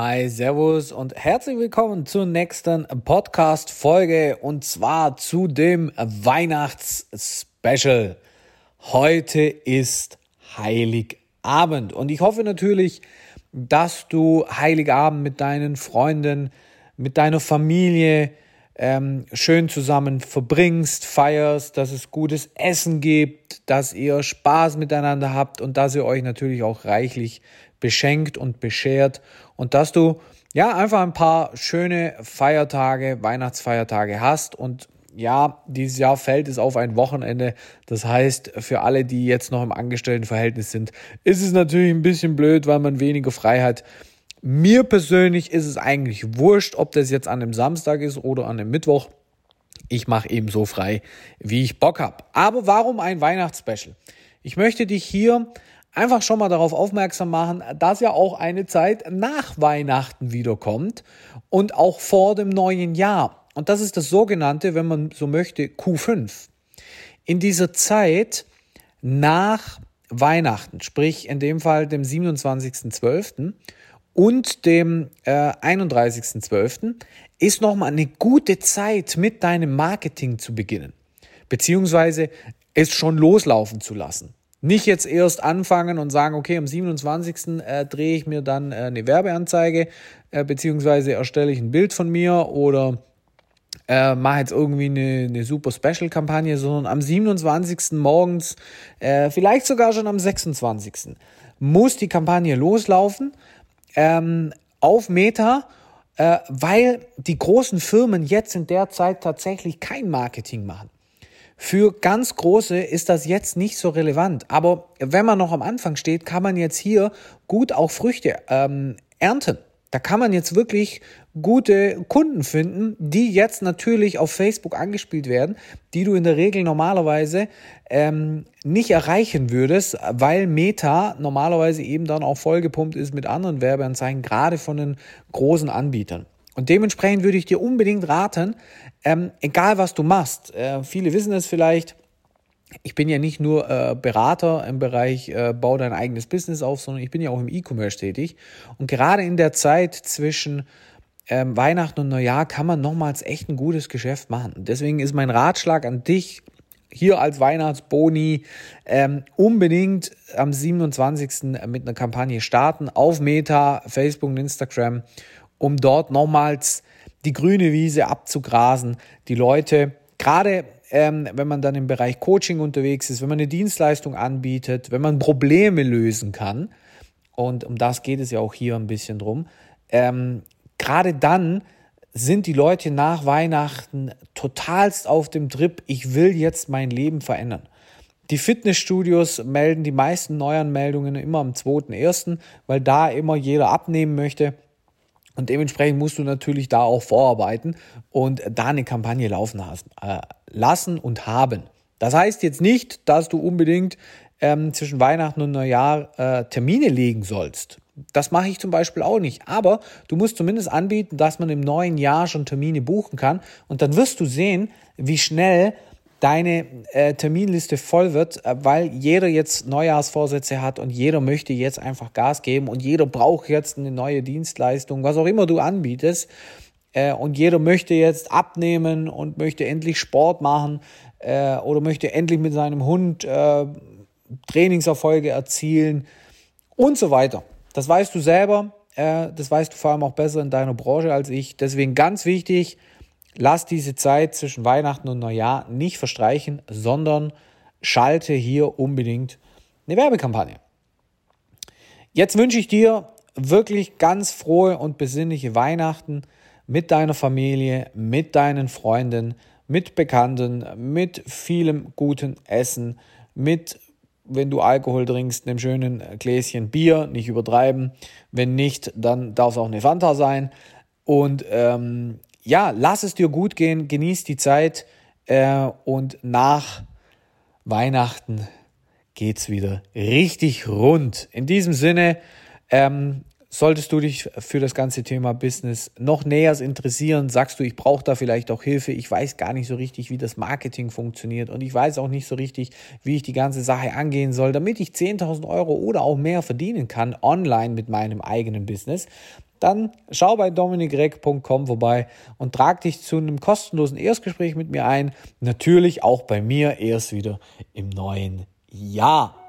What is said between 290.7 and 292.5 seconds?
funktioniert und ich weiß auch nicht so